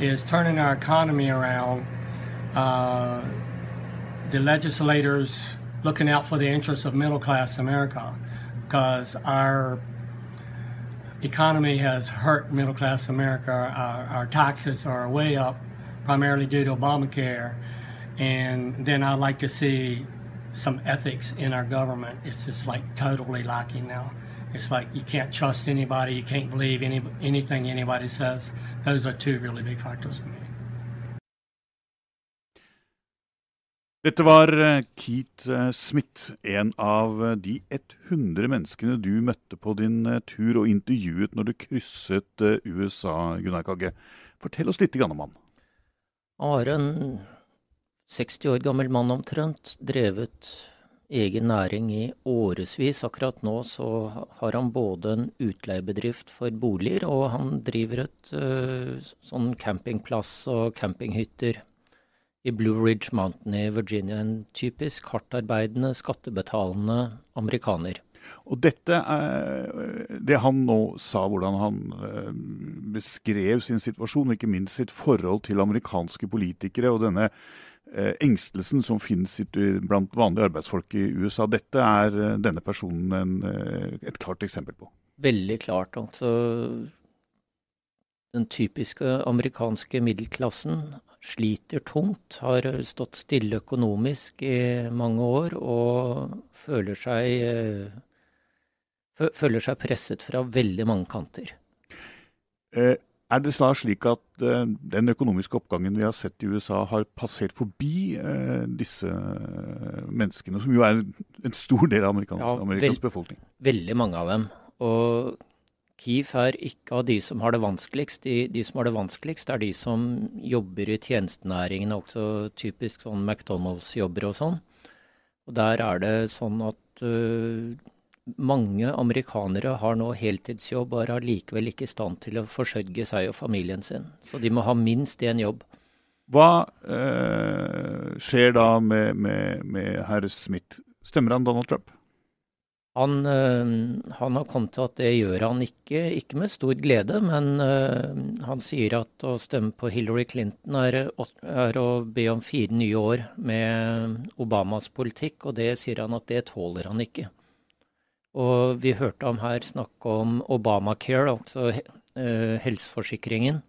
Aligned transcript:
is 0.00 0.24
turning 0.24 0.58
our 0.58 0.72
economy 0.72 1.28
around. 1.28 1.86
Uh, 2.54 3.22
the 4.30 4.40
legislators 4.40 5.48
looking 5.82 6.08
out 6.08 6.26
for 6.26 6.38
the 6.38 6.48
interests 6.48 6.84
of 6.84 6.94
middle 6.94 7.20
class 7.20 7.58
America 7.58 8.16
because 8.64 9.14
our 9.24 9.78
economy 11.22 11.78
has 11.78 12.08
hurt 12.08 12.52
middle 12.52 12.74
class 12.74 13.08
America. 13.08 13.50
Our, 13.50 14.18
our, 14.18 14.26
taxes 14.26 14.86
are 14.86 15.08
way 15.08 15.36
up, 15.36 15.56
primarily 16.04 16.46
due 16.46 16.64
to 16.64 16.74
Obamacare. 16.74 17.54
And 18.18 18.84
then 18.86 19.02
I'd 19.02 19.18
like 19.18 19.38
to 19.40 19.48
see 19.48 20.06
some 20.52 20.80
ethics 20.84 21.34
in 21.36 21.52
our 21.52 21.64
government. 21.64 22.20
It's 22.24 22.44
just 22.46 22.66
like 22.66 22.94
totally 22.94 23.42
lacking 23.42 23.86
now. 23.86 24.12
It's 24.54 24.70
like 24.70 24.88
you 24.94 25.02
can't 25.02 25.32
trust 25.32 25.68
anybody, 25.68 26.14
you 26.14 26.22
can't 26.22 26.48
believe 26.48 26.82
any, 26.82 27.02
anything 27.20 27.68
anybody 27.68 28.08
says. 28.08 28.52
Those 28.84 29.04
are 29.04 29.12
two 29.12 29.40
really 29.40 29.62
big 29.62 29.80
factors 29.80 30.18
for 30.18 30.26
me. 30.26 30.38
Dette 34.04 34.20
var 34.20 34.50
eh, 34.52 34.84
Keith 34.94 35.48
eh, 35.48 35.70
Smith, 35.72 36.34
en 36.42 36.74
av 36.76 37.22
eh, 37.24 37.36
de 37.40 37.54
100 38.10 38.50
menneskene 38.52 38.98
du 39.00 39.22
møtte 39.24 39.56
på 39.56 39.72
din 39.78 40.04
tur 40.28 40.58
og 40.60 40.68
intervjuet 40.68 41.32
når 41.32 41.48
du 41.48 41.52
krysset 41.64 42.44
USA, 42.68 43.38
Gunnar 43.40 43.64
Kagge. 43.64 43.94
Fortell 44.44 44.68
oss 44.68 44.78
litt 44.82 45.00
om 45.00 45.24
han. 45.24 45.32
Han 46.36 46.52
var 46.52 46.70
en 46.74 46.86
60 48.12 48.52
år 48.52 48.62
gammel 48.66 48.92
mann 48.92 49.10
omtrent, 49.10 49.74
drevet 49.80 50.52
egen 51.14 51.48
næring 51.50 51.90
i 51.94 52.04
årevis. 52.28 53.04
Akkurat 53.06 53.42
nå 53.46 53.60
så 53.68 53.88
har 54.40 54.56
han 54.56 54.72
både 54.74 55.12
en 55.14 55.28
utleiebedrift 55.42 56.32
for 56.34 56.50
boliger, 56.50 57.06
og 57.08 57.30
han 57.34 57.60
driver 57.66 58.06
et 58.06 58.32
uh, 58.34 58.98
sånn 59.26 59.52
campingplass 59.60 60.32
og 60.50 60.74
campinghytter 60.78 61.62
i 62.44 62.52
Blue 62.52 62.80
Ridge 62.82 63.14
Mountain 63.16 63.56
i 63.56 63.68
Virginia. 63.72 64.20
En 64.20 64.44
typisk 64.56 65.08
hardtarbeidende, 65.12 65.94
skattebetalende 65.96 66.98
amerikaner. 67.40 68.02
Og 68.48 68.60
dette 68.64 68.96
er 68.96 70.16
det 70.24 70.40
han 70.40 70.64
nå 70.68 70.78
sa, 71.00 71.26
hvordan 71.28 71.58
han 71.60 71.80
eh, 72.08 72.30
beskrev 72.96 73.60
sin 73.64 73.82
situasjon, 73.82 74.30
og 74.30 74.38
ikke 74.38 74.50
minst 74.50 74.80
sitt 74.80 74.92
forhold 74.94 75.44
til 75.48 75.60
amerikanske 75.60 76.28
politikere 76.32 76.92
og 76.94 77.02
denne 77.04 77.30
engstelsen 77.92 78.82
som 78.82 78.98
finnes 79.02 79.36
blant 79.86 80.14
vanlige 80.16 80.48
arbeidsfolk 80.48 80.96
i 80.98 81.06
USA. 81.20 81.46
Dette 81.50 81.78
er 81.78 82.18
eh, 82.18 82.36
denne 82.42 82.62
personen 82.64 83.14
en, 83.14 83.34
eh, 83.48 83.96
et 84.02 84.18
klart 84.18 84.42
eksempel 84.46 84.76
på. 84.78 84.90
Veldig 85.22 85.58
klart. 85.62 85.96
Altså 86.00 86.30
den 88.34 88.46
typiske 88.50 89.20
amerikanske 89.28 90.00
middelklassen 90.02 90.96
sliter 91.24 91.84
tungt, 91.86 92.40
har 92.42 92.66
stått 92.84 93.20
stille 93.22 93.60
økonomisk 93.62 94.42
i 94.44 94.90
mange 94.92 95.22
år 95.22 95.54
og 95.56 96.34
føler 96.52 96.98
seg, 96.98 97.94
føler 99.38 99.64
seg 99.64 99.78
presset 99.80 100.26
fra 100.26 100.42
veldig 100.42 100.88
mange 100.90 101.06
kanter. 101.14 101.54
Eh, 102.74 102.96
er 103.32 103.40
det 103.40 103.54
snart 103.56 103.80
slik 103.80 104.04
at 104.08 104.22
uh, 104.44 104.66
den 104.66 105.08
økonomiske 105.12 105.56
oppgangen 105.58 105.96
vi 105.96 106.04
har 106.04 106.12
sett 106.16 106.44
i 106.44 106.50
USA, 106.50 106.82
har 106.90 107.06
passert 107.16 107.54
forbi 107.56 108.18
uh, 108.20 108.66
disse 108.68 109.08
menneskene, 110.10 110.60
som 110.60 110.74
jo 110.74 110.84
er 110.86 111.00
en 111.00 111.56
stor 111.56 111.88
del 111.88 112.04
av 112.04 112.12
amerikansk, 112.14 112.44
ja, 112.44 112.54
Amerikas 112.60 112.96
veld, 112.96 113.02
befolkning? 113.06 113.40
Veldig 113.64 113.96
mange 113.98 114.20
av 114.20 114.30
dem. 114.32 114.46
Og 114.84 115.34
Keef 116.04 116.34
er 116.36 116.56
ikke 116.58 116.98
av 116.98 117.06
de 117.08 117.16
som 117.22 117.40
har 117.44 117.54
det 117.54 117.62
vanskeligst. 117.62 118.24
De, 118.26 118.44
de, 118.50 118.62
som 118.66 118.80
har 118.80 118.88
det 118.88 118.96
vanskeligst, 118.96 119.50
er 119.50 119.62
de 119.62 119.70
som 119.76 120.06
jobber 120.42 120.90
i 120.90 121.00
tjenestenæringene, 121.00 121.96
også 122.02 122.50
typisk 122.58 123.06
sånn 123.06 123.24
McDonald's-jobber 123.24 124.28
og 124.28 124.38
sånn. 124.40 124.58
Og 125.48 125.56
der 125.56 125.80
er 125.84 126.00
det 126.02 126.14
sånn 126.34 126.60
at 126.66 127.04
uh, 127.04 127.72
mange 128.40 128.88
amerikanere 128.92 129.76
har 129.80 129.96
nå 130.00 130.12
heltidsjobb 130.16 130.94
og 130.94 131.02
er 131.02 131.14
allikevel 131.18 131.70
ikke 131.70 131.86
i 131.86 131.90
stand 131.90 132.22
til 132.24 132.40
å 132.40 132.46
forsørge 132.48 133.06
seg 133.08 133.30
og 133.30 133.36
familien 133.36 133.84
sin. 133.84 134.08
Så 134.24 134.40
de 134.40 134.52
må 134.52 134.64
ha 134.64 134.76
minst 134.78 135.22
én 135.22 135.42
jobb. 135.42 135.64
Hva 136.32 136.64
eh, 136.88 138.14
skjer 138.16 138.56
da 138.56 138.68
med, 138.80 139.20
med, 139.20 139.66
med 139.68 140.00
herr 140.08 140.24
Smith? 140.32 140.80
Stemmer 141.04 141.36
han 141.36 141.44
Donald 141.44 141.68
Trump? 141.68 141.92
Han, 142.94 143.26
øh, 143.26 143.70
han, 144.20 144.36
har 144.38 144.44
kommet 144.46 144.72
til 144.76 144.84
at 144.86 144.96
det 145.00 145.10
gjør 145.16 145.48
han 145.48 145.62
ikke, 145.66 146.04
ikke 146.14 146.38
med 146.38 146.52
stor 146.52 146.76
glede, 146.78 147.18
men 147.26 147.58
øh, 147.60 148.20
han 148.46 148.62
sier 148.62 149.00
at 149.00 149.26
å 149.26 149.34
stemme 149.42 149.74
på 149.74 149.90
Hillary 149.90 150.24
Clinton 150.30 150.78
er, 150.78 151.00
er, 151.10 151.80
å 151.80 152.04
be 152.06 152.28
om 152.30 152.42
fire 152.44 152.72
nye 152.78 153.00
år 153.00 153.24
med 153.36 154.30
Obamas 154.38 154.86
politikk, 154.94 155.42
og 155.50 155.58
det 155.58 155.72
sier 155.82 156.04
han 156.06 156.14
at 156.14 156.30
det 156.30 156.46
tåler 156.54 156.86
han 156.86 157.02
ikke. 157.02 157.26
Og 158.34 158.82
vi 158.82 158.96
hørte 158.98 159.26
ham 159.26 159.38
her 159.38 159.62
snakke 159.62 160.10
om 160.10 160.40
Obamacare, 160.50 161.30
altså 161.30 161.70
uh, 161.70 162.56
helseforsikringen, 162.64 163.60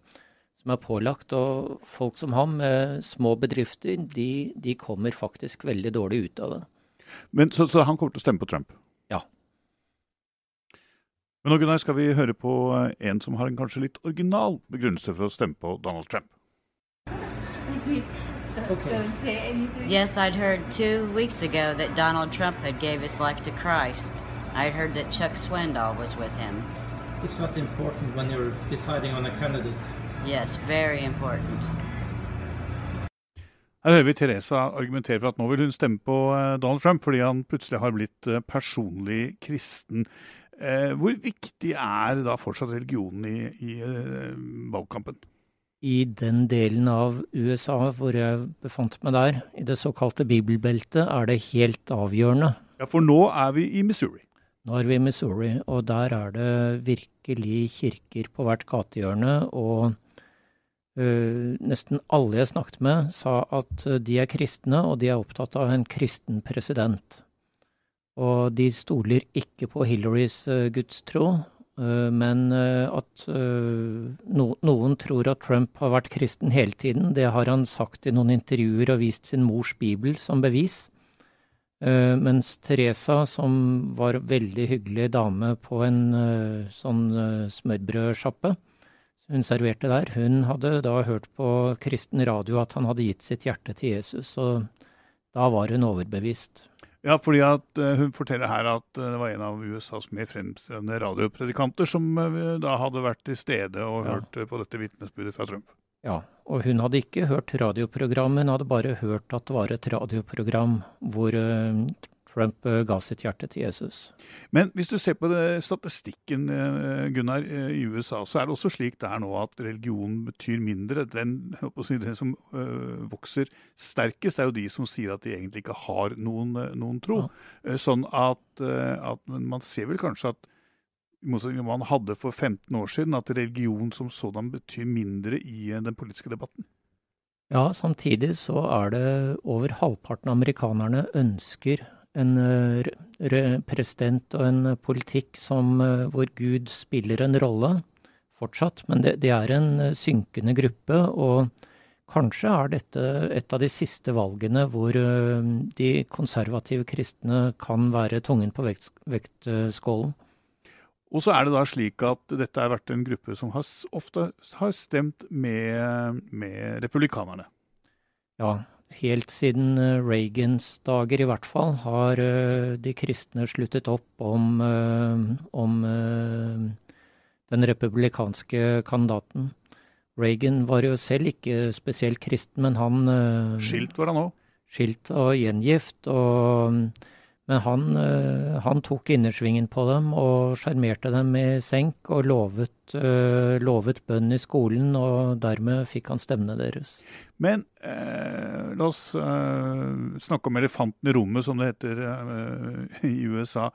som 0.58 0.74
er 0.74 0.80
pålagt. 0.82 1.32
Og 1.32 1.78
folk 1.86 2.18
som 2.18 2.34
ham 2.34 2.58
med 2.58 3.04
små 3.06 3.36
bedrifter, 3.38 3.94
de, 4.14 4.52
de 4.58 4.74
kommer 4.74 5.14
faktisk 5.14 5.64
veldig 5.68 5.94
dårlig 5.94 6.24
ut 6.26 6.42
av 6.42 6.56
det. 6.56 6.62
Men, 7.30 7.52
så, 7.54 7.68
så, 7.70 7.86
han 7.86 7.96
kommer 7.96 8.16
til 8.16 8.24
å 8.24 8.26
stemme 8.26 8.42
på 8.42 8.50
Trump? 8.50 8.74
Ja. 9.12 9.22
Men 11.44 11.54
nå 11.54 11.60
Gunnar, 11.62 11.78
skal 11.78 11.94
vi 11.94 12.10
høre 12.18 12.34
på 12.34 12.74
eh, 12.74 12.94
en 13.06 13.22
som 13.22 13.38
har 13.38 13.46
en 13.46 13.58
kanskje 13.58 13.86
litt 13.86 14.00
original 14.02 14.58
begrunnelse 14.74 15.14
for 15.14 15.28
å 15.28 15.32
stemme 15.32 15.54
på 15.54 15.78
Donald 15.84 16.10
Trump. 16.10 16.26
Okay. 18.66 19.68
Yes, 19.86 20.16
I'd 20.16 20.34
heard 20.34 20.72
two 20.72 21.06
weeks 21.14 21.42
ago 21.42 21.74
that 21.74 21.94
Donald 21.94 22.32
Trump 22.32 22.56
had 22.56 22.80
gave 22.80 23.00
his 23.00 23.20
life 23.20 23.42
to 23.44 23.52
Christ. 23.52 24.24
I'd 24.56 24.72
heard 24.72 24.94
that 24.94 25.10
Chuck 25.12 25.32
Swindoll 25.36 25.98
was 25.98 26.16
with 26.16 26.32
him. 26.38 26.62
It's 27.22 27.38
not 27.38 27.58
important 27.58 28.16
when 28.16 28.30
you're 28.30 28.54
deciding 28.70 29.12
on 29.12 29.26
a 29.26 29.32
candidate. 29.38 29.84
Yes, 30.24 30.56
very 30.56 31.04
important. 31.04 31.70
Her 33.84 33.92
hører 33.92 34.02
vi 34.08 34.12
Teresa 34.12 34.56
argumentere 34.80 35.20
for 35.20 35.28
at 35.28 35.38
nå 35.38 35.46
vil 35.50 35.66
hun 35.66 35.72
stemme 35.72 36.00
på 36.00 36.16
eh, 36.34 36.56
Donald 36.62 36.80
Trump 36.80 37.04
fordi 37.04 37.20
han 37.20 37.44
plutselig 37.44 37.82
har 37.84 37.92
blitt 37.94 38.26
eh, 38.26 38.40
personlig 38.40 39.36
kristen. 39.44 40.06
Eh, 40.58 40.96
hvor 40.96 41.14
viktig 41.22 41.76
er 41.76 42.24
da 42.24 42.34
fortsatt 42.40 42.72
religionen 42.72 43.28
i, 43.28 43.38
i 43.60 43.76
valgkampen? 44.72 45.20
I 45.84 46.04
den 46.18 46.46
delen 46.48 46.88
av 46.88 47.20
USA 47.36 47.92
hvor 47.92 48.16
jeg 48.16 48.48
befant 48.64 48.96
meg 49.04 49.14
der, 49.14 49.42
i 49.54 49.68
det 49.68 49.76
såkalte 49.78 50.24
bibelbeltet, 50.24 51.04
er 51.04 51.28
det 51.28 51.42
helt 51.52 51.92
avgjørende. 51.92 52.56
Ja, 52.80 52.88
For 52.88 53.04
nå 53.04 53.28
er 53.28 53.52
vi 53.52 53.68
i 53.76 53.84
Missouri? 53.84 54.25
Nå 54.66 54.80
er 54.80 54.88
vi 54.88 54.96
i 54.98 55.02
Missouri, 55.02 55.52
og 55.70 55.84
der 55.86 56.12
er 56.16 56.32
det 56.34 56.86
virkelig 56.88 57.60
kirker 57.76 58.32
på 58.34 58.48
hvert 58.48 58.66
gatehjørne. 58.66 59.36
og 59.54 59.94
Uh, 60.96 61.60
nesten 61.60 62.00
alle 62.08 62.38
jeg 62.38 62.48
snakket 62.54 62.78
med, 62.80 63.10
sa 63.12 63.42
at 63.52 63.82
uh, 63.84 63.98
de 64.00 64.14
er 64.22 64.28
kristne, 64.32 64.78
og 64.80 65.02
de 65.02 65.10
er 65.12 65.20
opptatt 65.20 65.58
av 65.60 65.68
en 65.68 65.84
kristen 65.84 66.40
president. 66.40 67.18
Og 68.16 68.54
de 68.56 68.70
stoler 68.72 69.26
ikke 69.36 69.68
på 69.74 69.84
Hillarys 69.84 70.46
uh, 70.48 70.72
gudstro, 70.72 71.44
men 71.76 72.46
at 72.56 73.26
no, 73.28 74.44
noen 74.64 74.94
tror 74.96 75.28
at 75.28 75.42
Trump 75.44 75.76
har 75.76 75.90
vært 75.92 76.06
kristen 76.14 76.48
hele 76.48 76.72
tiden. 76.72 77.10
Det 77.12 77.26
har 77.34 77.50
han 77.52 77.66
sagt 77.68 78.08
i 78.08 78.14
noen 78.16 78.32
intervjuer 78.32 78.94
og 78.94 79.02
vist 79.02 79.28
sin 79.28 79.44
mors 79.44 79.74
bibel 79.76 80.16
som 80.16 80.40
bevis. 80.40 80.86
Mens 81.78 82.54
Teresa, 82.64 83.18
som 83.28 83.56
var 83.98 84.16
veldig 84.24 84.64
hyggelig 84.70 85.10
dame 85.12 85.50
på 85.60 85.82
en 85.84 85.98
sånn 86.72 87.02
smørbrødsjappe, 87.52 88.54
hun 89.26 89.42
serverte 89.42 89.90
der, 89.90 90.12
hun 90.14 90.44
hadde 90.46 90.78
da 90.86 91.00
hørt 91.06 91.26
på 91.34 91.48
kristen 91.82 92.22
radio 92.24 92.60
at 92.62 92.76
han 92.78 92.86
hadde 92.86 93.08
gitt 93.08 93.26
sitt 93.26 93.46
hjerte 93.48 93.74
til 93.74 93.96
Jesus, 93.96 94.36
og 94.38 94.68
da 95.34 95.48
var 95.50 95.72
hun 95.74 95.86
overbevist. 95.86 96.62
Ja, 97.06 97.18
fordi 97.22 97.42
at 97.44 97.66
uh, 97.78 97.94
hun 97.98 98.12
forteller 98.14 98.50
her 98.50 98.66
at 98.70 98.86
uh, 98.98 99.10
det 99.12 99.18
var 99.20 99.32
en 99.32 99.42
av 99.46 99.62
USAs 99.62 100.08
mer 100.14 100.26
fremstående 100.30 100.98
radiopredikanter 101.02 101.90
som 101.90 102.06
uh, 102.18 102.56
da 102.62 102.78
hadde 102.82 103.04
vært 103.04 103.22
til 103.26 103.38
stede 103.38 103.82
og 103.82 104.06
ja. 104.06 104.16
hørt 104.16 104.38
på 104.50 104.62
dette 104.62 104.80
vitnesbyrdet 104.80 105.36
fra 105.36 105.46
Trump. 105.46 105.68
Ja, 106.06 106.20
og 106.46 106.62
hun 106.62 106.82
hadde 106.84 107.02
ikke 107.02 107.26
hørt 107.26 107.54
radioprogrammet, 107.58 108.46
hun 108.46 108.54
hadde 108.54 108.68
bare 108.70 108.98
hørt 109.00 109.34
at 109.34 109.48
det 109.48 109.56
var 109.56 109.72
et 109.74 109.88
radioprogram 109.92 110.78
hvor 111.14 111.34
Trump 112.36 112.66
eh, 112.68 112.82
ga 112.86 112.98
sitt 113.00 113.24
hjerte 113.24 113.48
til 113.50 113.64
Jesus. 113.64 114.10
Men 114.54 114.70
hvis 114.76 114.90
du 114.90 114.98
ser 115.00 115.16
på 115.18 115.30
det, 115.32 115.62
statistikken 115.64 116.48
eh, 116.52 117.06
Gunnar, 117.14 117.44
eh, 117.44 117.70
i 117.80 117.84
USA, 117.88 118.22
så 118.28 118.40
er 118.40 118.46
det 118.46 118.56
også 118.56 118.72
slik 118.76 118.98
det 119.00 119.08
er 119.08 119.22
nå 119.24 119.30
at 119.40 119.56
religion 119.62 120.18
betyr 120.26 120.60
mindre. 120.62 121.06
Den, 121.08 121.56
si, 121.86 121.98
den 122.02 122.18
som 122.18 122.34
vokser 123.10 123.50
sterkest, 123.80 124.40
er 124.40 124.50
jo 124.50 124.56
de 124.56 124.66
som 124.72 124.88
sier 124.88 125.14
at 125.14 125.24
de 125.24 125.34
egentlig 125.36 125.64
ikke 125.64 125.78
har 125.86 126.16
noen, 126.20 126.54
noen 126.76 127.00
tro. 127.04 127.24
Ja. 127.64 127.78
Sånn 127.80 128.04
at, 128.12 128.42
at, 128.60 129.22
man 129.26 129.64
ser 129.64 129.88
vel 129.90 130.00
kanskje 130.00 130.34
at 130.34 130.52
man 131.26 131.82
hadde 131.90 132.14
for 132.14 132.32
15 132.32 132.76
år 132.78 132.86
siden, 132.86 133.14
at 133.18 133.30
religion 133.30 133.92
som 133.92 134.10
sådan 134.10 134.50
betyr 134.54 134.86
mindre 134.86 135.38
i 135.38 135.72
den 135.72 135.94
politiske 135.94 136.30
debatten. 136.30 136.64
Ja, 137.50 137.72
samtidig 137.72 138.36
så 138.38 138.64
er 138.74 138.90
det 138.90 139.36
over 139.44 139.70
halvparten 139.78 140.30
av 140.30 140.34
amerikanerne 140.34 141.04
ønsker 141.14 141.84
en 142.16 142.32
eh, 142.40 143.60
president 143.68 144.34
og 144.34 144.46
en 144.46 144.72
politikk 144.82 145.36
som, 145.38 145.76
eh, 145.84 146.06
hvor 146.12 146.26
Gud 146.38 146.72
spiller 146.72 147.22
en 147.22 147.38
rolle 147.38 147.76
fortsatt, 148.40 148.82
men 148.88 149.04
det, 149.04 149.18
det, 149.22 149.30
er 149.30 149.52
en 149.54 149.68
eh, 149.80 149.94
synkende 149.96 150.56
gruppe. 150.56 150.98
Og 151.12 151.52
kanskje 152.10 152.50
er 152.50 152.72
dette 152.72 153.06
et 153.36 153.52
av 153.52 153.62
de 153.62 153.70
siste 153.70 154.14
valgene 154.14 154.66
hvor 154.70 154.94
de 154.94 155.88
konservative 156.06 156.86
kristne 156.86 157.48
kan 157.58 157.88
være 157.90 158.22
tungen 158.22 158.52
på 158.54 158.62
vekt, 158.62 158.92
vektskålen. 159.10 160.14
Og 161.16 161.24
så 161.24 161.32
er 161.32 161.46
det 161.46 161.54
da 161.54 161.64
slik 161.64 162.02
at 162.04 162.36
dette 162.36 162.60
har 162.60 162.74
vært 162.74 162.92
en 162.92 163.04
gruppe 163.06 163.36
som 163.38 163.52
har, 163.54 163.64
ofte 163.96 164.30
har 164.60 164.72
stemt 164.76 165.24
med, 165.32 166.20
med 166.28 166.82
republikanerne. 166.84 167.46
Ja, 168.36 168.58
helt 169.00 169.32
siden 169.32 169.78
eh, 169.80 170.04
Reagans 170.04 170.76
dager 170.84 171.22
i 171.22 171.28
hvert 171.28 171.48
fall, 171.48 171.78
har 171.86 172.20
eh, 172.20 172.76
de 172.76 172.92
kristne 172.96 173.46
sluttet 173.48 173.88
opp 173.88 174.04
om, 174.20 174.60
eh, 174.60 175.24
om 175.56 175.78
den 177.46 177.68
republikanske 177.72 178.82
kandidaten. 178.84 179.54
Reagan 180.20 180.64
var 180.68 180.84
jo 180.84 181.00
selv 181.00 181.32
ikke 181.32 181.72
spesielt 181.76 182.20
kristen, 182.20 182.64
men 182.64 182.76
han 182.76 183.60
Skilt 183.60 183.96
var 183.96 184.12
han 184.12 184.22
òg? 184.26 184.32
Skilt 184.72 185.12
og 185.12 185.32
gjengift. 185.36 185.98
og 186.08 186.92
men 187.46 187.60
han, 187.62 187.84
eh, 187.96 188.56
han 188.64 188.80
tok 188.82 189.12
innersvingen 189.14 189.68
på 189.70 189.84
dem 189.86 190.10
og 190.18 190.56
sjarmerte 190.58 191.12
dem 191.14 191.30
i 191.38 191.44
senk 191.62 192.10
og 192.10 192.26
lovet, 192.26 192.74
uh, 192.98 193.54
lovet, 193.62 194.00
bønn 194.10 194.34
i 194.34 194.40
skolen, 194.42 194.96
og 194.98 195.38
dermed 195.44 195.86
fikk 195.90 196.10
han 196.10 196.22
stemmene 196.22 196.58
deres. 196.58 196.96
Men 197.42 197.66
eh, 197.84 198.72
la 198.74 198.88
oss 198.88 199.14
eh, 199.14 200.18
snakke 200.22 200.50
om 200.50 200.58
elefanten 200.58 201.10
i 201.10 201.14
rommet, 201.14 201.44
som 201.44 201.60
det 201.60 201.74
heter 201.74 202.00
eh, 202.08 203.04
i 203.10 203.26
USA. 203.28 203.68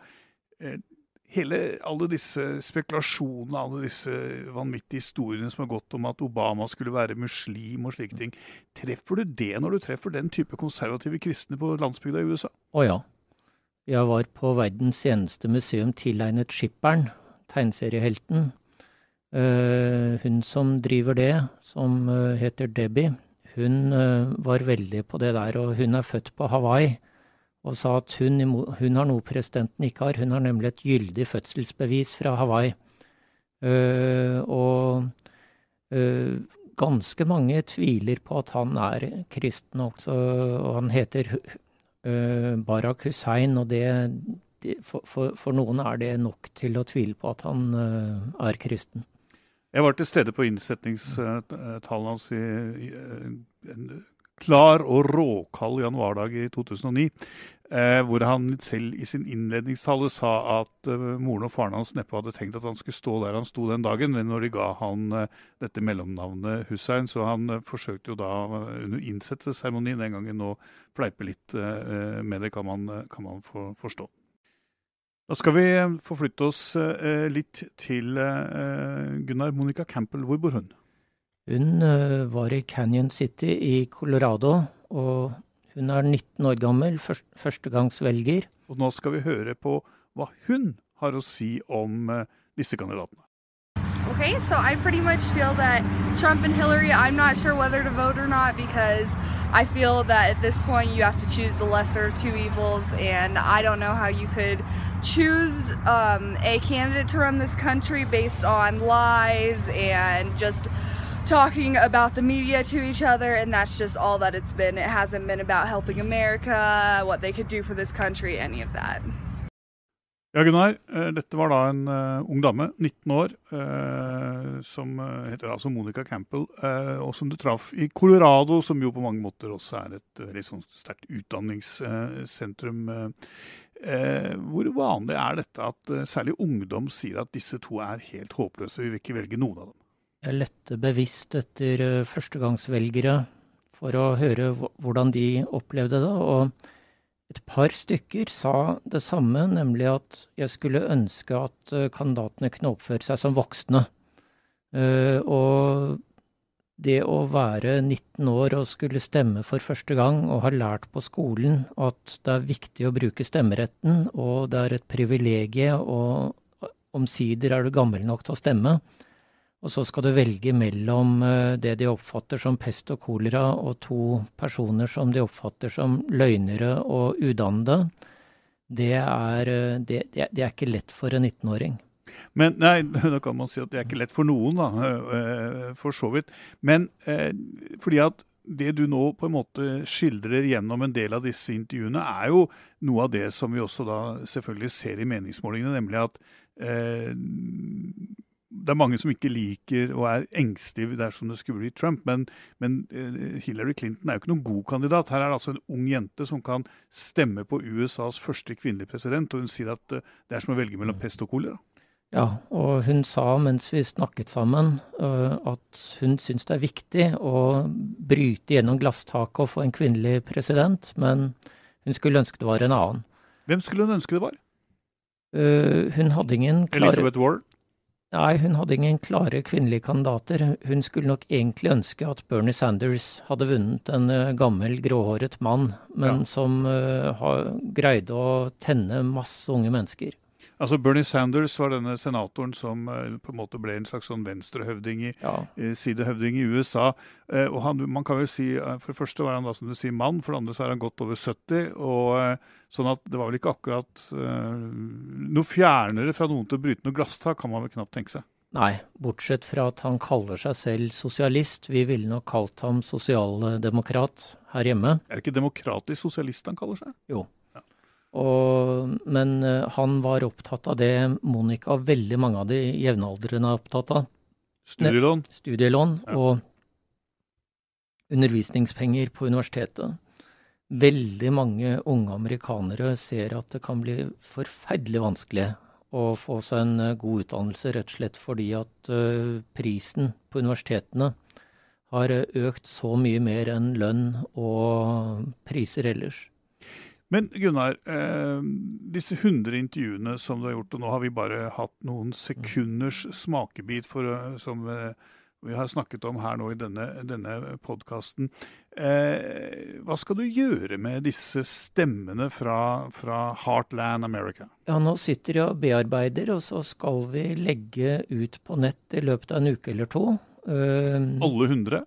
Eh, 0.59 0.79
hele, 1.35 1.59
alle 1.87 2.09
disse 2.11 2.43
spekulasjonene, 2.65 3.61
alle 3.61 3.83
disse 3.85 4.15
vanvittige 4.55 5.03
historiene 5.03 5.51
som 5.53 5.63
har 5.65 5.71
gått 5.75 5.95
om 5.97 6.09
at 6.09 6.25
Obama 6.25 6.67
skulle 6.71 6.95
være 6.95 7.19
muslim 7.19 7.87
og 7.87 7.95
slike 7.95 8.17
ting. 8.19 8.35
Treffer 8.77 9.21
du 9.21 9.35
det 9.45 9.53
når 9.61 9.77
du 9.77 9.85
treffer 9.85 10.17
den 10.17 10.33
type 10.33 10.59
konservative 10.59 11.21
kristne 11.21 11.59
på 11.61 11.75
landsbygda 11.81 12.23
i 12.23 12.33
USA? 12.33 12.51
Å 12.73 12.87
ja. 12.87 12.99
Jeg 13.89 14.05
var 14.05 14.27
på 14.37 14.51
verdens 14.59 14.99
eneste 15.09 15.49
museum 15.49 15.89
tilegnet 15.97 16.53
skipperen, 16.53 17.07
tegneseriehelten. 17.49 18.51
Uh, 19.33 20.19
hun 20.21 20.41
som 20.45 20.75
driver 20.85 21.17
det, 21.17 21.33
som 21.65 22.03
uh, 22.09 22.35
heter 22.37 22.69
Debbie, 22.69 23.15
hun 23.55 23.93
uh, 23.95 24.35
var 24.45 24.67
veldig 24.67 25.01
på 25.07 25.17
det 25.17 25.31
der. 25.33 25.57
Og 25.57 25.73
hun 25.79 25.97
er 25.97 26.05
født 26.05 26.29
på 26.37 26.49
Hawaii 26.51 26.91
og 27.63 27.77
sa 27.77 27.95
at 27.97 28.13
hun, 28.19 28.41
hun 28.79 28.95
har 28.99 29.09
noe 29.09 29.25
presidenten 29.25 29.85
ikke 29.85 30.05
har. 30.11 30.19
Hun 30.21 30.31
har 30.35 30.45
nemlig 30.45 30.71
et 30.71 30.85
gyldig 30.85 31.27
fødselsbevis 31.27 32.15
fra 32.17 32.35
Hawaii. 32.35 32.73
og 34.49 35.05
ganske 36.77 37.25
mange 37.25 37.61
tviler 37.61 38.17
på 38.25 38.39
at 38.39 38.49
han 38.55 38.77
er 38.77 39.03
kristen 39.29 39.83
også, 39.85 40.15
og 40.57 40.75
han 40.79 40.89
heter 40.89 41.37
uh, 42.07 42.53
Barak 42.67 43.05
Hussein, 43.07 43.57
og 43.61 43.69
det, 43.71 43.85
for, 44.85 45.05
for, 45.05 45.35
for, 45.39 45.55
noen 45.57 45.81
er 45.83 46.01
det 46.01 46.11
nok 46.21 46.51
til 46.57 46.77
å 46.79 46.85
tvile 46.87 47.17
på 47.17 47.31
at 47.33 47.45
han 47.47 47.71
uh, 47.73 48.47
er 48.47 48.59
kristen. 48.61 49.05
Jeg 49.71 49.85
var 49.85 49.95
til 49.95 50.07
stede 50.09 50.33
på 50.35 50.43
innsetningstallene 50.49 52.09
hans 52.11 52.25
i, 52.35 52.41
i, 52.89 52.89
en 53.71 53.85
klar 54.41 54.83
og 54.83 55.07
råkald 55.13 55.83
januardag 55.83 56.35
i 56.35 56.49
2009. 56.51 57.07
Eh, 57.71 58.01
hvor 58.03 58.19
han 58.27 58.57
selv 58.59 58.97
i 58.99 59.05
sin 59.07 59.21
innledningstale 59.31 60.09
sa 60.11 60.31
at 60.57 60.89
eh, 60.91 61.03
moren 61.23 61.47
og 61.47 61.53
faren 61.53 61.75
hans 61.77 61.93
neppe 61.95 62.17
hadde 62.17 62.33
tenkt 62.35 62.57
at 62.59 62.65
han 62.67 62.75
skulle 62.75 62.97
stå 62.97 63.13
der 63.21 63.37
han 63.37 63.45
sto 63.47 63.63
den 63.69 63.85
dagen, 63.85 64.11
men 64.11 64.27
når 64.27 64.43
de 64.43 64.49
ga 64.57 64.65
han 64.81 65.05
eh, 65.15 65.37
dette 65.63 65.79
mellomnavnet 65.79 66.65
Hussein, 66.67 67.07
så 67.07 67.29
han 67.29 67.45
eh, 67.47 67.61
forsøkte 67.63 68.11
jo 68.11 68.17
da 68.19 68.31
eh, 68.57 68.73
under 68.89 69.05
innsettelsesseremonien 69.13 70.03
den 70.03 70.17
gangen 70.17 70.43
å 70.43 70.49
fleipe 70.99 71.23
litt 71.29 71.55
eh, 71.55 72.19
med 72.19 72.43
det, 72.43 72.49
kan 72.51 72.67
man, 72.67 72.83
kan 73.13 73.23
man 73.23 73.39
for, 73.45 73.71
forstå. 73.79 74.09
Da 75.31 75.37
skal 75.39 75.55
vi 75.55 75.63
forflytte 76.03 76.49
oss 76.49 76.59
litt 77.31 77.61
til 77.79 78.17
Gunnar 78.19 79.53
Monica 79.55 79.85
Campbell. 79.87 80.25
Hvor 80.27 80.41
bor 80.43 80.57
hun? 80.57 80.67
Hun 81.47 81.85
var 82.33 82.51
i 82.51 82.65
Canyon 82.67 83.07
City 83.15 83.53
i 83.53 83.85
Colorado. 83.93 84.57
og 84.91 85.31
hun 85.75 85.89
er 85.89 86.01
19 86.01 86.45
år 86.45 86.59
gammel, 86.61 86.99
førstegangsvelger. 86.99 88.47
Og 88.69 88.79
nå 88.79 88.91
skal 88.95 89.17
vi 89.17 89.25
høre 89.25 89.55
på 89.55 89.79
hva 90.15 90.29
hun 90.47 90.73
har 91.01 91.15
å 91.17 91.23
si 91.25 91.57
om 91.71 92.11
uh, 92.11 92.23
disse 92.59 92.77
kandidatene. 92.79 93.23
Ok, 94.11 94.21
Okay, 94.21 94.39
so 94.41 94.55
I 94.55 94.75
pretty 94.75 95.01
much 95.01 95.19
feel 95.33 95.51
that 95.55 95.81
Trump 96.19 96.43
and 96.45 96.53
Hillary, 96.53 96.91
I'm 96.91 97.15
not 97.15 97.39
sure 97.39 97.55
whether 97.55 97.83
to 97.83 97.89
vote 97.89 98.19
or 98.19 98.27
not 98.27 98.55
because 98.55 99.11
I 99.51 99.65
feel 99.65 100.03
that 100.03 100.29
at 100.29 100.41
this 100.43 100.61
point 100.61 100.91
you 100.91 101.01
have 101.01 101.17
to 101.17 101.35
choose 101.35 101.57
the 101.57 101.65
lesser 101.65 102.05
of 102.05 102.21
two 102.21 102.35
evils, 102.35 102.85
and 102.99 103.35
I 103.35 103.63
don't 103.63 103.79
know 103.79 103.95
how 103.95 104.09
you 104.09 104.27
could 104.27 104.63
choose 105.01 105.71
um, 105.87 106.37
a 106.43 106.59
candidate 106.61 107.07
to 107.07 107.17
run 107.17 107.39
this 107.39 107.55
country 107.55 108.05
based 108.05 108.43
on 108.43 108.81
lies 108.81 109.67
and 109.69 110.37
just 110.37 110.67
talking 111.25 111.77
about 111.77 112.15
the 112.15 112.21
media 112.21 112.63
to 112.63 112.81
each 112.83 113.01
other, 113.03 113.35
and 113.35 113.53
that's 113.53 113.77
just 113.77 113.97
all 113.97 114.17
that 114.19 114.35
it's 114.35 114.53
been. 114.53 114.77
It 114.77 114.89
hasn't 114.89 115.27
been 115.27 115.39
about 115.39 115.67
helping 115.67 115.99
America, 115.99 117.03
what 117.05 117.21
they 117.21 117.31
could 117.31 117.47
do 117.47 117.63
for 117.63 117.73
this 117.73 117.91
country, 117.91 118.39
any 118.39 118.61
of 118.61 118.73
that. 118.73 119.01
Ja, 120.33 120.43
Gunnar. 120.43 120.77
Eh, 120.87 121.07
dette 121.11 121.35
var 121.35 121.49
da 121.51 121.57
en 121.69 121.87
uh, 121.87 122.23
ung 122.31 122.39
dame, 122.41 122.69
19 122.77 123.11
år, 123.11 123.33
uh, 123.51 124.61
som 124.63 124.93
uh, 124.99 125.27
heter 125.27 125.51
altså 125.51 125.69
Monica 125.69 126.05
Campbell, 126.07 126.45
og 127.03 127.11
som 127.15 127.29
du 127.29 127.35
traff 127.35 127.73
i 127.73 127.89
Colorado, 127.89 128.61
som 128.61 128.79
jo 128.79 128.93
på 128.95 129.03
mange 129.03 129.19
måter 129.19 129.51
også 129.51 129.81
er 129.81 129.97
et 129.99 130.23
veldig 130.23 130.45
sånn 130.47 130.63
sterkt 130.71 131.09
utdanningssentrum. 131.09 132.87
hvor 133.81 134.67
vanlig 134.75 135.15
er 135.17 135.35
dette 135.41 135.67
at 135.67 135.91
særlig 136.07 136.35
ungdom 136.39 136.87
sier 136.93 137.23
at 137.23 137.33
disse 137.33 137.57
to 137.57 137.79
er 137.81 138.03
helt 138.11 138.33
håpløse, 138.37 138.81
vi 138.81 138.89
vil 138.89 139.01
ikke 139.01 139.17
velge 139.17 139.39
noen 139.41 139.57
av 139.57 139.71
dem? 139.71 139.80
Jeg 140.21 140.37
lette 140.37 140.77
bevisst 140.77 141.33
etter 141.33 142.03
førstegangsvelgere 142.05 143.15
for 143.73 143.95
å 143.97 144.11
høre 144.19 144.51
hvordan 144.53 145.09
de 145.15 145.41
opplevde 145.49 145.97
det. 146.03 146.11
og 146.11 146.51
et 147.31 147.39
par 147.47 147.71
stykker 147.71 148.29
sa 148.29 148.77
det 148.83 148.99
samme, 149.05 149.45
nemlig 149.53 149.87
at 149.87 150.21
jeg 150.39 150.51
skulle 150.51 150.83
ønske 150.91 151.37
at 151.47 151.73
eh, 151.73 151.87
kandidatene 151.93 152.51
kunne 152.51 152.73
oppføre 152.75 153.07
seg 153.07 153.19
som 153.21 153.37
voksne. 153.37 153.85
Uh, 154.71 155.19
og 155.27 155.97
det 156.79 157.01
å 157.03 157.25
være 157.27 157.81
19 157.81 158.29
år 158.31 158.53
og 158.55 158.69
skulle 158.69 159.01
stemme 159.03 159.43
for 159.43 159.63
første 159.63 159.97
gang 159.99 160.21
og 160.31 160.45
ha 160.45 160.51
lært 160.53 160.85
på 160.95 161.03
skolen 161.03 161.65
at 161.75 162.15
det 162.23 162.35
er 162.37 162.45
viktig 162.47 162.87
å 162.87 162.93
bruke 162.95 163.25
stemmeretten, 163.27 164.05
og 164.15 164.51
det 164.53 164.61
er 164.61 164.77
et 164.77 164.87
privilegium, 164.91 165.83
og 165.83 166.71
omsider 166.95 167.57
er 167.57 167.67
du 167.67 167.75
gammel 167.75 168.07
nok 168.07 168.23
til 168.23 168.35
å 168.35 168.39
stemme, 168.39 168.77
og 169.61 169.69
så 169.69 169.83
skal 169.85 170.07
du 170.07 170.15
velge 170.15 170.53
mellom 170.57 171.21
eh, 171.25 171.57
det 171.61 171.75
de 171.81 171.89
oppfatter 171.91 172.41
som 172.41 172.57
pest 172.61 172.89
og 172.93 173.03
kolera, 173.05 173.43
og 173.53 173.77
to 173.83 174.21
personer 174.39 174.89
som 174.89 175.13
de 175.13 175.21
oppfatter 175.21 175.69
som 175.69 175.99
løgnere 176.09 176.79
og 176.81 177.21
udannede. 177.21 177.91
Det 178.71 178.95
er, 178.97 179.51
eh, 179.51 179.77
det, 179.85 180.07
det 180.17 180.41
er 180.41 180.49
ikke 180.49 180.71
lett 180.71 180.93
for 180.95 181.13
en 181.13 181.29
19-åring. 181.29 181.77
Men 182.33 182.57
nei, 182.61 182.79
da 183.13 183.21
kan 183.21 183.37
man 183.37 183.51
si 183.51 183.61
at 183.61 183.69
det 183.69 183.83
er 183.83 183.85
ikke 183.85 184.01
lett 184.01 184.15
for 184.15 184.25
noen, 184.25 184.57
da, 184.57 184.89
eh, 185.19 185.69
for 185.77 185.93
så 185.93 186.09
vidt. 186.15 186.33
Men 186.65 186.89
fordi 187.81 188.01
at 188.01 188.25
det 188.41 188.71
du 188.79 188.87
nå 188.89 189.11
på 189.13 189.27
en 189.27 189.35
måte 189.35 189.67
skildrer 189.85 190.47
gjennom 190.49 190.81
en 190.81 190.93
del 190.95 191.13
av 191.13 191.21
disse 191.25 191.53
intervjuene, 191.53 192.01
er 192.01 192.33
jo 192.33 192.47
noe 192.89 193.05
av 193.05 193.13
det 193.13 193.27
som 193.35 193.53
vi 193.53 193.61
også 193.61 193.85
da 193.85 193.99
selvfølgelig 194.27 194.73
ser 194.73 195.01
i 195.01 195.07
meningsmålingene, 195.07 195.75
nemlig 195.77 196.01
at 196.01 196.17
eh, 196.65 197.13
det 198.51 198.73
er 198.73 198.77
mange 198.77 198.99
som 198.99 199.11
ikke 199.11 199.31
liker 199.31 199.93
og 199.95 200.05
er 200.09 200.25
engstelige 200.37 200.99
dersom 200.99 201.31
det 201.31 201.39
skulle 201.39 201.63
bli 201.63 201.71
Trump, 201.75 202.03
men, 202.05 202.25
men, 202.59 202.81
eh, 202.91 203.39
Hillary 203.45 203.73
Clinton 203.77 204.09
er 204.09 204.17
jo 204.17 204.23
ikke 204.23 204.31
noen 204.33 204.43
god 204.43 204.63
kandidat. 204.73 205.11
Her 205.13 205.23
er 205.23 205.31
det 205.31 205.37
altså 205.39 205.53
en 205.55 205.61
ung 205.71 205.87
jente 205.87 206.27
som 206.27 206.41
kan 206.43 206.65
stemme 206.91 207.45
på 207.47 207.61
USAs 207.63 208.19
første 208.19 208.55
kvinnelige 208.59 208.91
president, 208.91 209.33
og 209.33 209.45
hun 209.45 209.51
sier 209.51 209.71
at 209.73 209.95
eh, 209.95 210.03
det 210.27 210.37
er 210.37 210.43
som 210.43 210.55
å 210.55 210.59
velge 210.59 210.79
mellom 210.79 210.99
pest 210.99 211.23
og 211.23 211.31
kolera. 211.31 211.57
Ja, 212.11 212.25
og 212.51 212.83
hun 212.89 213.05
sa 213.07 213.37
mens 213.39 213.69
vi 213.71 213.85
snakket 213.87 214.33
sammen 214.33 214.81
eh, 214.99 215.37
at 215.47 215.83
hun 216.01 216.17
syns 216.19 216.43
det 216.49 216.57
er 216.57 216.65
viktig 216.65 217.05
å 217.23 217.63
bryte 218.11 218.57
gjennom 218.57 218.81
glasstaket 218.81 219.45
og 219.45 219.53
få 219.53 219.63
en 219.63 219.75
kvinnelig 219.75 220.25
president, 220.27 220.91
men 220.99 221.29
hun 221.87 221.95
skulle 221.95 222.19
ønske 222.19 222.41
det 222.41 222.49
var 222.49 222.67
en 222.67 222.75
annen. 222.75 223.05
Hvem 223.47 223.63
skulle 223.63 223.87
hun 223.87 223.99
ønske 223.99 224.17
det 224.17 224.25
var? 224.27 224.37
hun 225.31 226.09
hadde 226.11 226.35
ingen 226.35 226.65
klare 226.67 226.89
Elizabeth 226.91 227.15
Warren? 227.15 227.43
Nei, 228.11 228.35
hun 228.43 228.57
hadde 228.59 228.75
ingen 228.75 228.97
klare 228.99 229.39
kvinnelige 229.47 229.85
kandidater. 229.85 230.57
Hun 230.67 230.81
skulle 230.83 231.07
nok 231.13 231.23
egentlig 231.31 231.71
ønske 231.71 232.09
at 232.11 232.25
Bernie 232.27 232.55
Sanders 232.55 233.21
hadde 233.29 233.47
vunnet 233.47 233.91
en 233.93 234.11
uh, 234.11 234.33
gammel, 234.35 234.81
gråhåret 234.83 235.37
mann, 235.39 235.69
men 235.95 236.25
ja. 236.25 236.27
som 236.27 236.65
uh, 236.67 237.23
greide 237.77 238.11
å 238.11 238.49
tenne 238.59 238.99
masse 239.07 239.47
unge 239.53 239.71
mennesker. 239.71 240.17
Altså 240.61 240.77
Bernie 240.77 241.05
Sanders 241.07 241.55
var 241.57 241.73
denne 241.73 241.95
senatoren 241.97 242.53
som 242.53 242.85
uh, 242.85 243.17
på 243.17 243.33
en 243.33 243.39
måte 243.39 243.57
ble 243.61 243.79
en 243.79 243.87
slags 243.89 244.11
sånn 244.11 244.25
venstrehøvding 244.27 245.05
i, 245.09 245.13
ja. 245.23 245.33
sidehøvding 245.57 246.37
i 246.37 246.45
USA. 246.53 246.91
og 247.31 247.59
han, 247.65 247.81
man 247.89 248.05
kan 248.05 248.19
vel 248.19 248.27
si, 248.29 248.51
For 248.83 248.91
det 248.91 248.97
første 248.99 249.25
var 249.25 249.39
han 249.39 249.47
da 249.47 249.55
som 249.57 249.71
du 249.71 249.75
sier 249.77 249.95
mann, 249.95 250.19
for 250.21 250.35
det 250.35 250.41
andre 250.41 250.55
så 250.57 250.65
er 250.65 250.73
han 250.75 250.83
godt 250.83 251.01
over 251.01 251.17
70. 251.17 251.71
og 251.79 252.45
Sånn 252.71 252.87
at 252.91 253.01
det 253.09 253.19
var 253.19 253.27
vel 253.31 253.39
ikke 253.39 253.51
akkurat 253.51 254.03
noe 254.15 255.47
fjernere 255.47 256.13
fra 256.15 256.29
noen 256.29 256.45
til 256.47 256.59
å 256.59 256.63
bryte 256.63 256.85
noe 256.87 256.95
glasstak, 256.95 257.41
kan 257.41 257.51
man 257.51 257.65
vel 257.65 257.73
knapt 257.73 257.91
tenke 257.97 258.13
seg. 258.13 258.27
Nei, 258.51 258.81
bortsett 258.99 259.45
fra 259.47 259.69
at 259.71 259.79
han 259.85 259.97
kaller 260.01 260.39
seg 260.39 260.57
selv 260.59 260.95
sosialist. 260.95 261.69
Vi 261.71 261.85
ville 261.87 262.09
nok 262.11 262.25
kalt 262.27 262.59
ham 262.65 262.81
sosialdemokrat 262.83 264.25
her 264.51 264.67
hjemme. 264.67 264.97
Er 265.07 265.19
det 265.19 265.23
ikke 265.23 265.37
demokratisk 265.37 266.09
sosialist 266.09 266.49
han 266.51 266.59
kaller 266.59 266.81
seg? 266.81 266.91
Jo. 267.11 267.23
Ja. 267.55 267.63
Og, 268.19 268.90
men 269.05 269.43
uh, 269.43 269.69
han 269.77 270.01
var 270.05 270.23
opptatt 270.27 270.67
av 270.71 270.77
det 270.79 271.17
Monica 271.21 271.73
og 271.75 271.87
veldig 271.87 272.19
mange 272.21 272.41
av 272.43 272.51
de 272.51 272.59
jevnaldrende 272.59 273.49
er 273.49 273.59
opptatt 273.59 273.91
av. 273.97 274.07
Studielån. 274.67 275.25
Studielån 275.41 275.97
ja. 276.05 276.15
og 276.17 276.39
undervisningspenger 278.11 279.09
på 279.15 279.27
universitetet 279.31 279.97
veldig 280.71 281.31
mange 281.35 281.73
unge 281.89 282.15
amerikanere 282.15 282.95
ser 282.99 283.35
at 283.35 283.49
det 283.51 283.61
kan 283.65 283.81
bli 283.83 283.97
forferdelig 284.33 285.03
vanskelig 285.03 285.47
å 285.91 286.13
få 286.15 286.39
seg 286.45 286.63
en 286.63 286.79
eh, 286.79 286.97
god 286.99 287.25
utdannelse, 287.25 287.73
rett 287.75 287.89
og 287.89 287.97
slett 287.97 288.19
fordi 288.19 288.47
at 288.55 288.91
uh, 288.91 289.41
prisen 289.57 290.13
på 290.31 290.39
universitetene 290.39 291.11
har 291.91 292.13
eh, 292.15 292.23
økt 292.47 292.69
så 292.71 292.93
mye 292.95 293.19
mer 293.19 293.51
enn 293.51 293.73
lønn 293.81 294.05
og 294.39 295.27
priser 295.43 295.89
ellers. 295.91 296.29
Men 297.11 297.27
Gunnar, 297.35 297.75
eh, 297.85 298.41
disse 298.95 299.17
100 299.19 299.57
intervjuene 299.57 300.17
som 300.17 300.39
du 300.39 300.47
har 300.47 300.53
gjort, 300.55 300.77
og 300.77 300.83
nå 300.83 300.91
har 300.93 301.01
vi 301.03 301.09
bare 301.11 301.39
hatt 301.57 301.73
noen 301.83 302.13
sekunders 302.15 303.03
smakebit 303.11 303.89
for, 303.89 304.37
som 304.39 304.63
eh, 304.71 304.93
vi 305.43 305.57
har 305.57 305.67
snakket 305.67 306.05
om 306.07 306.21
her 306.23 306.37
nå 306.39 306.51
i 306.53 306.55
denne, 306.55 306.85
denne 307.03 307.57
podkasten. 307.65 308.29
Eh, 308.77 309.81
hva 309.83 309.97
skal 309.99 310.21
du 310.21 310.23
gjøre 310.23 310.77
med 310.79 311.03
disse 311.03 311.43
stemmene 311.47 312.29
fra, 312.31 312.87
fra, 312.95 313.21
Heartland 313.43 314.07
America? 314.07 314.47
Ja, 314.69 314.79
Nå 314.79 314.95
sitter 315.01 315.41
jeg 315.41 315.47
og 315.49 315.59
bearbeider, 315.63 316.31
og 316.37 316.45
så 316.45 316.63
skal 316.63 317.09
vi 317.11 317.25
legge 317.35 318.03
ut 318.07 318.39
på 318.45 318.59
nett 318.61 318.95
i 318.95 319.03
løpet 319.03 319.33
av 319.33 319.41
en 319.41 319.57
uke 319.57 319.73
eller 319.73 319.91
to. 319.91 320.05
Uh, 320.47 321.19
alle 321.21 321.47
hundre? 321.51 321.83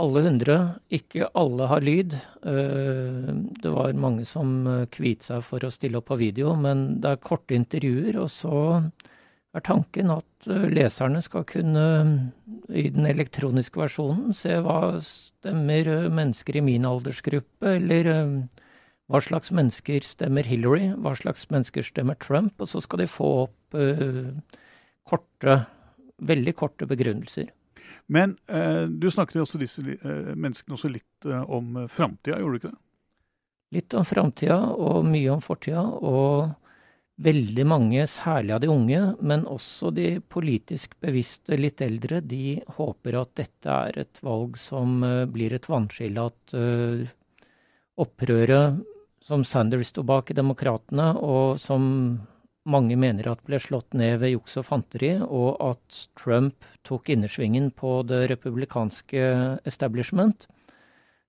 Alle 0.00 0.22
hundre. 0.24 0.58
Ikke 0.88 1.28
alle 1.36 1.66
har 1.68 1.84
lyd. 1.84 2.14
Uh, 2.46 3.32
det 3.60 3.72
var 3.74 3.92
mange 3.92 4.24
som 4.28 4.62
kviet 4.94 5.26
seg 5.26 5.42
for 5.44 5.64
å 5.64 5.72
stille 5.72 6.00
opp 6.00 6.08
på 6.08 6.20
video, 6.22 6.54
men 6.56 7.02
det 7.02 7.10
er 7.10 7.24
korte 7.26 7.58
intervjuer. 7.58 8.16
og 8.22 8.30
så 8.32 8.62
er 9.52 9.64
tanken 9.66 10.12
at 10.12 10.48
eh, 10.48 10.68
leserne 10.72 11.20
skal 11.24 11.44
kunne 11.48 11.84
i 12.72 12.88
den 12.92 13.06
elektroniske 13.08 13.80
versjonen 13.80 14.32
se 14.36 14.56
hva 14.64 14.96
stemmer 15.04 15.88
eh, 15.92 16.08
mennesker 16.12 16.58
i 16.58 16.64
min 16.64 16.88
aldersgruppe, 16.88 17.76
eller 17.76 18.10
eh, 18.14 18.36
hva 19.12 19.20
slags 19.24 19.52
mennesker 19.52 20.06
stemmer 20.08 20.48
Hillary, 20.48 20.92
hva 20.96 21.14
slags 21.18 21.44
mennesker 21.52 21.84
stemmer 21.84 22.16
Trump, 22.22 22.54
og 22.62 22.70
så 22.70 22.80
skal 22.80 23.02
de 23.02 23.10
få 23.10 23.32
opp 23.44 23.76
korte, 25.08 25.54
veldig 26.20 26.52
korte 26.56 26.86
begrunnelser. 26.88 27.50
Men 28.06 28.36
eh, 28.46 28.84
du 28.86 29.10
snakket 29.10 29.40
jo 29.40 29.44
også 29.46 29.60
disse 29.60 29.84
eh, 29.84 30.32
menneskene 30.34 30.76
også 30.76 30.90
litt 30.92 31.28
eh, 31.28 31.44
om 31.46 31.84
framtida, 31.90 32.40
gjorde 32.40 32.58
du 32.58 32.62
ikke 32.62 32.72
det? 32.72 32.80
Litt 33.72 33.94
om 33.96 34.04
framtida 34.04 34.58
og 34.74 35.06
mye 35.08 35.30
om 35.32 35.40
fortida. 35.44 35.82
og 35.82 36.58
veldig 37.22 37.64
mange, 37.68 38.06
særlig 38.10 38.54
av 38.56 38.62
de 38.62 38.70
unge, 38.72 39.00
men 39.20 39.44
også 39.46 39.92
de 39.94 40.06
politisk 40.32 40.96
bevisste 41.02 41.58
litt 41.60 41.82
eldre, 41.84 42.22
de 42.24 42.56
håper 42.78 43.18
at 43.20 43.34
dette 43.38 43.76
er 43.88 43.98
et 44.04 44.22
valg 44.24 44.56
som 44.60 45.02
uh, 45.04 45.24
blir 45.30 45.54
et 45.54 45.68
vannskille. 45.68 46.24
At 46.32 46.56
uh, 46.56 47.04
opprøret 48.02 48.80
som 49.22 49.44
Sanders 49.46 49.92
sto 49.92 50.02
bak 50.06 50.32
i 50.32 50.38
Demokratene, 50.38 51.12
og 51.20 51.60
som 51.62 51.84
mange 52.68 52.96
mener 53.00 53.26
at 53.30 53.42
ble 53.46 53.58
slått 53.62 53.96
ned 53.98 54.20
ved 54.22 54.34
juks 54.36 54.58
og 54.60 54.68
fanteri, 54.68 55.16
og 55.22 55.56
at 55.72 56.02
Trump 56.18 56.66
tok 56.86 57.10
innersvingen 57.10 57.70
på 57.74 58.00
det 58.06 58.24
republikanske 58.30 59.26
establishment, 59.68 60.46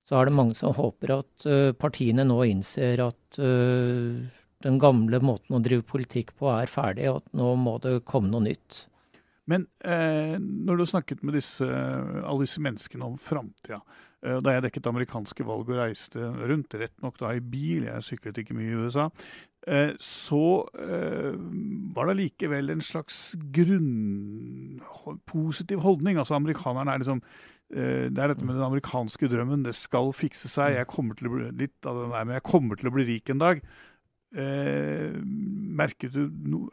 så 0.05 0.19
er 0.19 0.27
det 0.27 0.35
mange 0.35 0.55
som 0.59 0.75
håper 0.75 1.15
at 1.15 1.45
uh, 1.47 1.71
partiene 1.79 2.25
nå 2.27 2.41
innser 2.51 3.01
at 3.05 3.39
den 4.63 4.79
gamle 4.79 5.19
måten 5.23 5.57
å 5.57 5.61
drive 5.63 5.85
politikk 5.87 6.33
på 6.39 6.49
er 6.53 6.71
ferdig, 6.71 7.09
og 7.11 7.21
at 7.21 7.37
nå 7.39 7.53
må 7.59 7.77
det 7.83 8.01
komme 8.09 8.31
noe 8.31 8.45
nytt. 8.47 8.85
Men 9.51 9.67
eh, 9.83 10.37
når 10.39 10.77
du 10.77 10.83
har 10.85 10.91
snakket 10.93 11.23
med 11.25 11.35
disse, 11.35 11.67
alle 11.67 12.45
disse 12.45 12.63
menneskene 12.63 13.09
om 13.09 13.17
framtida 13.19 13.81
eh, 14.23 14.37
Da 14.39 14.53
jeg 14.55 14.63
dekket 14.69 14.87
amerikanske 14.87 15.43
valg 15.47 15.67
og 15.67 15.81
reiste 15.81 16.29
rundt, 16.47 16.77
rett 16.79 16.95
nok 17.03 17.19
da 17.19 17.33
i 17.35 17.41
bil, 17.43 17.89
jeg 17.89 18.07
syklet 18.07 18.39
ikke 18.39 18.55
mye 18.55 18.69
i 18.71 18.85
USA, 18.85 19.09
eh, 19.09 19.41
så 19.99 20.43
eh, 20.75 21.31
var 21.95 22.09
det 22.09 22.17
likevel 22.19 22.73
en 22.73 22.83
slags 22.83 23.35
grunn... 23.55 24.81
positiv 25.29 25.83
holdning. 25.85 26.19
Altså 26.19 26.35
amerikanerne 26.35 26.91
er 26.91 27.03
liksom 27.03 27.23
eh, 27.71 28.09
det 28.11 28.19
er 28.19 28.33
dette 28.33 28.43
med 28.43 28.57
den 28.57 28.67
amerikanske 28.67 29.29
drømmen. 29.31 29.63
Det 29.67 29.75
skal 29.77 30.11
fikse 30.15 30.51
seg. 30.51 30.75
Jeg 30.77 30.91
kommer 30.91 31.15
til 31.15 31.29
å 31.29 31.35
bli 31.37 31.49
litt 31.63 31.87
av 31.87 32.01
den 32.01 32.13
der, 32.13 32.27
men 32.27 32.39
jeg 32.39 32.47
kommer 32.49 32.79
til 32.79 32.91
å 32.91 32.95
bli 32.95 33.07
rik 33.07 33.31
en 33.31 33.43
dag. 33.43 33.63
Eh, 34.33 35.13
merket 35.77 36.15
du, 36.15 36.23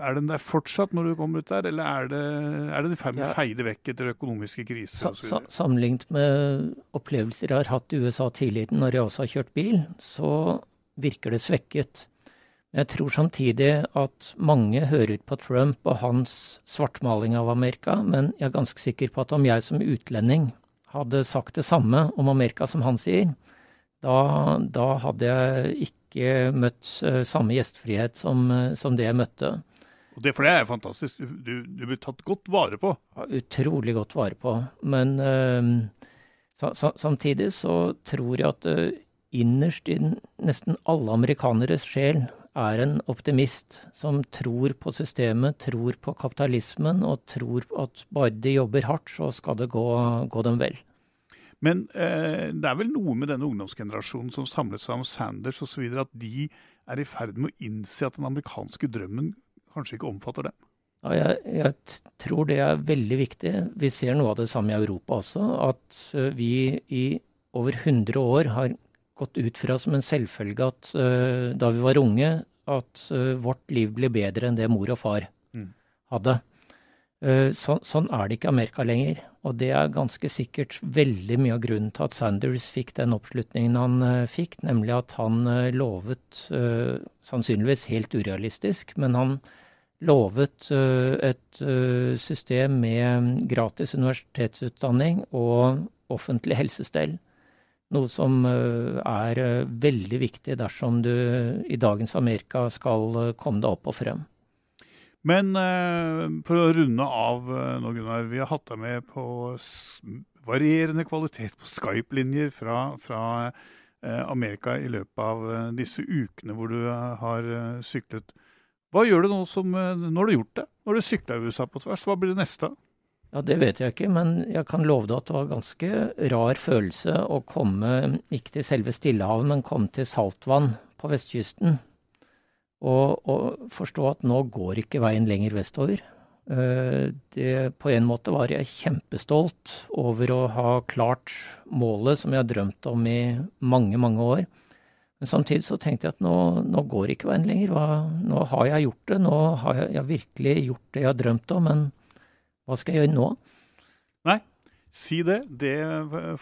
Er 0.00 0.14
den 0.16 0.30
der 0.30 0.40
fortsatt 0.40 0.94
når 0.96 1.10
du 1.10 1.14
kommer 1.18 1.44
ut 1.44 1.50
der, 1.50 1.66
eller 1.68 1.84
er 1.84 2.08
det, 2.08 2.20
er 2.72 2.82
det 2.82 2.94
i 2.94 3.00
ferd 3.00 3.18
med 3.18 3.26
å 3.28 3.34
feide 3.36 3.66
vekk 3.66 3.92
etter 3.92 4.14
økonomiske 4.14 4.64
kriser? 4.64 5.12
Sa, 5.14 5.42
sammenlignet 5.52 6.06
med 6.08 6.70
opplevelser 6.96 7.52
jeg 7.52 7.58
har 7.58 7.70
hatt 7.74 7.92
i 7.92 8.00
USA 8.00 8.30
tidligere, 8.32 8.74
når 8.74 8.96
jeg 8.96 9.04
også 9.04 9.22
har 9.26 9.34
kjørt 9.34 9.52
bil, 9.60 9.82
så 10.00 10.30
virker 11.00 11.36
det 11.36 11.42
svekket. 11.44 12.06
Jeg 12.70 12.86
tror 12.92 13.10
samtidig 13.10 13.70
at 13.98 14.28
mange 14.38 14.84
hører 14.86 15.18
på 15.26 15.34
Trump 15.42 15.88
og 15.90 15.96
hans 16.04 16.32
svartmaling 16.70 17.34
av 17.34 17.50
Amerika, 17.50 17.96
men 17.98 18.30
jeg 18.38 18.46
er 18.46 18.54
ganske 18.54 18.78
sikker 18.78 19.10
på 19.10 19.24
at 19.24 19.34
om 19.34 19.46
jeg 19.48 19.64
som 19.66 19.82
utlending 19.82 20.52
hadde 20.94 21.24
sagt 21.26 21.58
det 21.58 21.66
samme 21.66 22.06
om 22.14 22.30
Amerika 22.30 22.68
som 22.70 22.84
han 22.86 22.98
sier, 22.98 23.32
da, 24.06 24.60
da 24.62 24.86
hadde 25.02 25.26
jeg 25.26 25.90
ikke 25.90 26.30
møtt 26.54 26.94
uh, 27.02 27.20
samme 27.26 27.58
gjestfrihet 27.58 28.16
som, 28.22 28.46
uh, 28.48 28.72
som, 28.78 28.94
det 28.96 29.08
jeg 29.08 29.18
møtte. 29.18 29.52
Og 30.14 30.22
det, 30.22 30.36
For 30.38 30.46
det 30.46 30.54
er 30.54 30.70
fantastisk. 30.70 31.20
Du, 31.20 31.54
du 31.66 31.84
blir 31.84 31.98
tatt 32.00 32.22
godt 32.26 32.48
vare 32.54 32.78
på. 32.80 32.94
Ja, 33.18 33.28
utrolig 33.42 33.98
godt 33.98 34.14
vare 34.16 34.38
på. 34.38 34.56
Men 34.86 35.18
uh, 35.18 36.24
sa, 36.54 36.70
sa, 36.78 36.94
samtidig 36.94 37.50
så 37.58 37.96
tror 38.06 38.38
jeg 38.38 38.54
at 38.54 38.70
innerst 39.30 39.90
i 39.90 39.98
nesten 40.00 40.78
alle 40.90 41.18
amerikaneres 41.18 41.84
sjel 41.86 42.28
er 42.58 42.82
en 42.82 42.96
optimist 43.10 43.78
som 43.94 44.22
tror 44.34 44.74
på 44.80 44.92
systemet, 44.94 45.60
tror 45.62 45.98
på 46.02 46.14
kapitalismen 46.18 47.04
og 47.06 47.22
tror 47.30 47.66
at 47.78 48.04
bare 48.10 48.34
de 48.34 48.56
jobber 48.56 48.88
hardt, 48.88 49.12
så 49.12 49.30
skal 49.34 49.58
det 49.60 49.70
gå, 49.70 49.84
gå 50.30 50.42
dem 50.46 50.58
vel. 50.62 50.78
Men 51.60 51.84
eh, 51.92 52.50
det 52.56 52.66
er 52.66 52.78
vel 52.80 52.90
noe 52.90 53.14
med 53.18 53.30
denne 53.30 53.46
ungdomsgenerasjonen 53.46 54.32
som 54.34 54.48
samlet 54.48 54.82
seg 54.82 54.98
om 54.98 55.06
Sanders 55.06 55.60
osv., 55.62 55.86
at 56.00 56.10
de 56.16 56.48
er 56.90 57.00
i 57.00 57.06
ferd 57.06 57.36
med 57.36 57.52
å 57.52 57.68
innse 57.68 58.08
at 58.08 58.16
den 58.16 58.26
amerikanske 58.26 58.88
drømmen 58.90 59.34
kanskje 59.74 59.98
ikke 59.98 60.10
omfatter 60.10 60.48
dem? 60.48 60.56
Ja, 61.00 61.14
jeg, 61.16 61.36
jeg, 61.56 62.00
tror 62.20 62.48
det 62.48 62.58
er 62.60 62.80
veldig 62.84 63.18
viktig. 63.22 63.52
Vi 63.80 63.90
ser 63.92 64.16
noe 64.18 64.34
av 64.34 64.40
det 64.40 64.50
samme 64.52 64.74
i 64.74 64.76
Europa 64.80 65.20
også. 65.20 65.44
At 65.70 66.00
uh, 66.12 66.28
vi 66.36 66.76
i 66.92 67.04
over 67.56 67.76
100 67.76 68.20
år 68.20 68.50
har 68.56 68.74
gått 69.20 69.40
ut 69.40 69.60
fra 69.60 69.76
som 69.80 69.96
en 69.96 70.04
selvfølge 70.04 70.70
at 70.72 70.92
uh, 70.96 71.50
da 71.56 71.72
vi 71.74 71.84
var 71.84 72.00
unge, 72.00 72.30
at 72.70 73.06
uh, 73.12 73.34
vårt 73.40 73.62
liv 73.72 73.92
ble 73.96 74.10
bedre 74.12 74.48
enn 74.48 74.58
det 74.58 74.70
mor 74.72 74.92
og 74.92 75.00
far 75.00 75.28
mm. 75.56 75.72
hadde. 76.14 76.40
Så, 77.20 77.74
sånn 77.84 78.06
er 78.16 78.30
det 78.30 78.38
ikke 78.38 78.46
i 78.48 78.54
Amerika 78.54 78.84
lenger. 78.88 79.18
Og 79.48 79.56
det 79.60 79.70
er 79.72 79.92
ganske 79.92 80.28
sikkert 80.28 80.76
veldig 80.84 81.38
mye 81.40 81.54
av 81.56 81.62
grunnen 81.64 81.92
til 81.96 82.04
at 82.06 82.16
Sanders 82.16 82.66
fikk 82.68 82.92
den 82.98 83.14
oppslutningen 83.16 83.78
han 83.78 84.02
uh, 84.04 84.28
fikk, 84.28 84.58
nemlig 84.66 84.92
at 84.98 85.14
han 85.16 85.46
uh, 85.48 85.70
lovet, 85.72 86.42
uh, 86.52 87.00
sannsynligvis 87.24 87.86
helt 87.88 88.12
urealistisk, 88.12 88.92
men 89.00 89.16
han 89.16 89.38
lovet 90.04 90.70
et 90.72 91.58
system 92.16 92.78
med 92.80 93.42
gratis 93.50 93.92
universitetsutdanning 93.92 95.18
og 95.36 95.82
offentlig 96.08 96.56
helsestell. 96.56 97.18
Noe 97.90 98.06
som 98.06 98.44
er 98.46 99.38
veldig 99.66 100.18
viktig 100.22 100.54
dersom 100.60 101.00
du 101.02 101.10
i 101.66 101.78
dagens 101.80 102.14
Amerika 102.14 102.68
skal 102.70 103.34
komme 103.34 103.58
deg 103.64 103.72
opp 103.72 103.90
og 103.90 103.96
frem. 103.98 104.20
Men 105.26 105.52
eh, 105.58 106.22
for 106.48 106.56
å 106.56 106.70
runde 106.72 107.04
av 107.04 107.48
eh, 107.52 107.74
nå, 107.82 107.92
Gunnar. 107.96 108.28
Vi 108.30 108.40
har 108.40 108.48
hatt 108.48 108.70
deg 108.70 108.80
med 108.80 109.08
på 109.10 109.24
varierende 110.48 111.04
kvalitet 111.04 111.58
på 111.60 111.68
Skype-linjer 111.68 112.52
fra, 112.56 112.94
fra 113.00 113.22
eh, 113.50 114.22
Amerika 114.24 114.78
i 114.80 114.88
løpet 114.88 115.24
av 115.24 115.44
eh, 115.52 115.66
disse 115.76 116.04
ukene 116.06 116.56
hvor 116.56 116.72
du 116.72 116.78
eh, 116.86 117.18
har 117.20 117.50
eh, 117.56 117.82
syklet. 117.84 118.32
Hva 118.90 119.04
gjør 119.06 119.26
du 119.26 119.34
nå 119.34 119.42
som 119.46 119.68
Nå 119.70 120.16
har 120.16 120.26
du 120.26 120.34
gjort 120.34 120.56
det. 120.58 120.64
Nå 120.66 120.90
har 120.90 120.98
du 120.98 121.04
sykla 121.04 121.36
i 121.36 121.44
USA 121.46 121.68
på 121.70 121.82
tvers. 121.84 122.02
Hva 122.08 122.16
blir 122.18 122.32
det 122.32 122.40
neste? 122.40 122.72
Ja, 123.30 123.42
Det 123.46 123.60
vet 123.60 123.78
jeg 123.78 123.94
ikke, 123.94 124.08
men 124.10 124.40
jeg 124.50 124.66
kan 124.66 124.82
love 124.82 125.06
deg 125.06 125.20
at 125.20 125.28
det 125.28 125.36
var 125.36 125.52
ganske 125.52 125.90
rar 126.32 126.58
følelse 126.58 127.14
å 127.30 127.38
komme, 127.46 128.18
ikke 128.34 128.56
til 128.56 128.66
selve 128.66 128.94
Stillehavet, 128.96 129.46
men 129.46 129.62
komme 129.66 129.86
til 129.94 130.08
saltvann 130.08 130.72
på 130.98 131.10
vestkysten 131.12 131.78
og, 132.80 133.20
og, 133.28 133.68
forstå 133.74 134.06
at 134.08 134.24
nå 134.26 134.42
går 134.52 134.82
ikke 134.82 135.02
veien 135.04 135.28
lenger 135.28 135.54
vestover. 135.58 136.00
Eh, 136.50 137.12
det, 137.36 137.52
på 137.78 137.92
en 137.92 138.08
måte 138.08 138.32
var 138.34 138.52
jeg 138.52 138.68
kjempestolt 138.70 139.74
over 140.00 140.32
å 140.32 140.40
ha 140.54 140.72
klart 140.88 141.34
målet 141.68 142.22
som 142.22 142.32
jeg 142.32 142.42
har 142.42 142.48
drømt 142.48 142.88
om 142.90 143.04
i 143.06 143.20
mange, 143.60 144.00
mange 144.00 144.24
år. 144.24 144.42
Men 145.20 145.28
samtidig 145.28 145.66
så 145.66 145.76
tenkte 145.76 146.08
jeg 146.08 146.16
at 146.16 146.24
nå, 146.24 146.34
nå 146.64 146.82
går 146.88 147.12
ikke 147.12 147.28
veien 147.28 147.44
lenger. 147.44 147.74
Hva, 147.76 147.86
nå 148.24 148.46
har 148.54 148.70
jeg 148.70 148.86
gjort 148.86 149.12
det. 149.12 149.18
Nå 149.20 149.38
har 149.60 149.80
jeg, 149.82 149.88
jeg 149.98 150.10
virkelig 150.14 150.54
gjort 150.70 150.86
det 150.96 151.02
jeg 151.02 151.10
har 151.10 151.18
drømt 151.20 151.56
om. 151.58 151.68
Men 151.68 151.82
hva 152.70 152.78
skal 152.78 152.96
jeg 152.96 153.04
gjøre 153.04 153.16
nå? 153.16 153.28
Nei, 154.28 154.38
Si 154.90 155.20
det, 155.22 155.44
det 155.54 155.76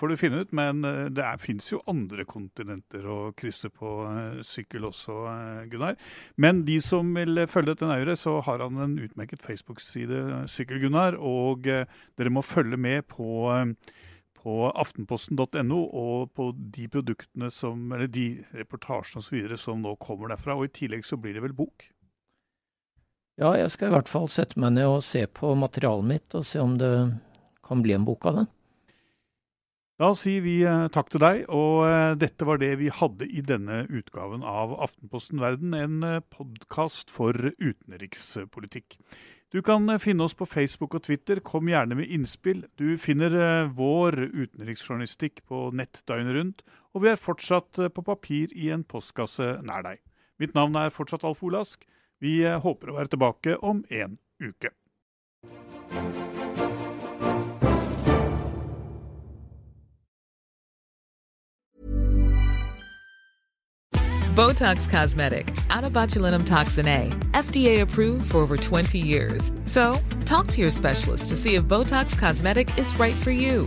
får 0.00 0.08
du 0.08 0.16
finne 0.16 0.40
ut. 0.42 0.52
Men 0.56 0.80
eh, 0.88 1.06
det 1.12 1.26
fins 1.42 1.68
jo 1.72 1.82
andre 1.90 2.24
kontinenter 2.28 3.04
å 3.04 3.18
krysse 3.36 3.68
på 3.68 3.92
uh, 4.08 4.40
sykkel 4.44 4.88
også, 4.88 5.16
uh, 5.28 5.64
Gunnar. 5.68 5.98
Men 6.40 6.64
de 6.68 6.78
som 6.84 7.12
vil 7.16 7.44
følge 7.50 7.74
dette 7.74 7.88
nøyere, 7.90 8.16
så 8.16 8.38
har 8.46 8.64
han 8.64 8.80
en 8.80 8.96
utmerket 9.04 9.44
Facebook-side, 9.44 10.46
Sykkel-Gunnar. 10.48 11.18
Og 11.20 11.68
dere 11.68 12.32
må 12.32 12.44
følge 12.44 12.80
med 12.80 13.04
på, 13.12 13.52
på 14.40 14.56
aftenposten.no 14.72 15.82
og 15.84 16.32
på 16.32 16.50
de 16.56 16.88
produktene 16.88 17.52
som, 17.52 17.84
eller 17.92 18.08
de 18.08 18.30
reportasjene 18.56 19.20
osv. 19.20 19.60
som 19.60 19.84
nå 19.84 19.98
kommer 20.00 20.32
derfra. 20.32 20.56
Og 20.56 20.70
i 20.70 20.76
tillegg 20.80 21.04
så 21.04 21.20
blir 21.20 21.36
det 21.36 21.44
vel 21.44 21.56
bok? 21.56 21.90
Ja, 23.38 23.52
jeg 23.54 23.70
skal 23.70 23.92
i 23.92 23.94
hvert 23.94 24.08
fall 24.10 24.26
sette 24.34 24.58
meg 24.58 24.72
ned 24.74 24.88
og 24.90 25.04
se 25.06 25.20
på 25.30 25.52
materialet 25.54 26.06
mitt 26.08 26.34
og 26.34 26.42
se 26.46 26.58
om 26.58 26.72
det 26.80 26.90
kan 27.62 27.82
bli 27.84 27.94
en 27.94 28.06
bok 28.06 28.26
av 28.26 28.40
det. 28.40 28.48
Da 29.98 30.12
sier 30.14 30.42
vi 30.42 30.56
eh, 30.66 30.86
takk 30.94 31.08
til 31.10 31.22
deg, 31.22 31.40
og 31.50 31.84
eh, 31.86 32.16
dette 32.18 32.46
var 32.46 32.58
det 32.62 32.72
vi 32.78 32.90
hadde 32.90 33.26
i 33.26 33.42
denne 33.42 33.80
utgaven 33.90 34.44
av 34.46 34.76
Aftenposten 34.82 35.42
Verden, 35.42 35.74
en 35.74 36.06
eh, 36.06 36.20
podkast 36.34 37.10
for 37.14 37.34
utenrikspolitikk. 37.34 38.98
Du 39.54 39.58
kan 39.66 39.90
finne 40.02 40.26
oss 40.26 40.34
på 40.38 40.46
Facebook 40.46 40.94
og 40.98 41.06
Twitter. 41.06 41.40
Kom 41.42 41.70
gjerne 41.70 41.98
med 41.98 42.10
innspill. 42.14 42.64
Du 42.78 42.98
finner 43.00 43.32
vår 43.74 44.18
utenriksjournalistikk 44.34 45.40
på 45.48 45.68
nett 45.78 46.02
døgnet 46.10 46.36
rundt, 46.36 46.66
og 46.92 47.06
vi 47.06 47.14
er 47.14 47.22
fortsatt 47.22 47.80
på 47.94 48.04
papir 48.04 48.52
i 48.52 48.68
en 48.74 48.84
postkasse 48.84 49.54
nær 49.64 49.86
deg. 49.86 50.02
Mitt 50.38 50.58
navn 50.58 50.76
er 50.78 50.92
fortsatt 50.94 51.24
Alf 51.26 51.40
Olask. 51.46 51.86
Vi 52.20 52.42
eh, 52.44 52.58
håper 52.60 52.90
å 52.90 52.98
være 52.98 53.14
tilbake 53.14 53.56
om 53.62 53.84
en 53.90 54.18
uke. 54.42 54.74
Botox 64.38 64.88
Cosmetic, 64.88 65.52
out 65.68 65.82
of 65.82 65.92
botulinum 65.92 66.46
toxin 66.46 66.86
A, 66.86 67.08
FDA 67.32 67.80
approved 67.80 68.30
for 68.30 68.38
over 68.38 68.56
20 68.56 68.96
years. 68.96 69.50
So, 69.64 69.98
talk 70.26 70.46
to 70.48 70.60
your 70.60 70.70
specialist 70.70 71.30
to 71.30 71.36
see 71.36 71.56
if 71.56 71.64
Botox 71.64 72.16
Cosmetic 72.16 72.78
is 72.78 72.96
right 73.00 73.16
for 73.16 73.32
you. 73.32 73.66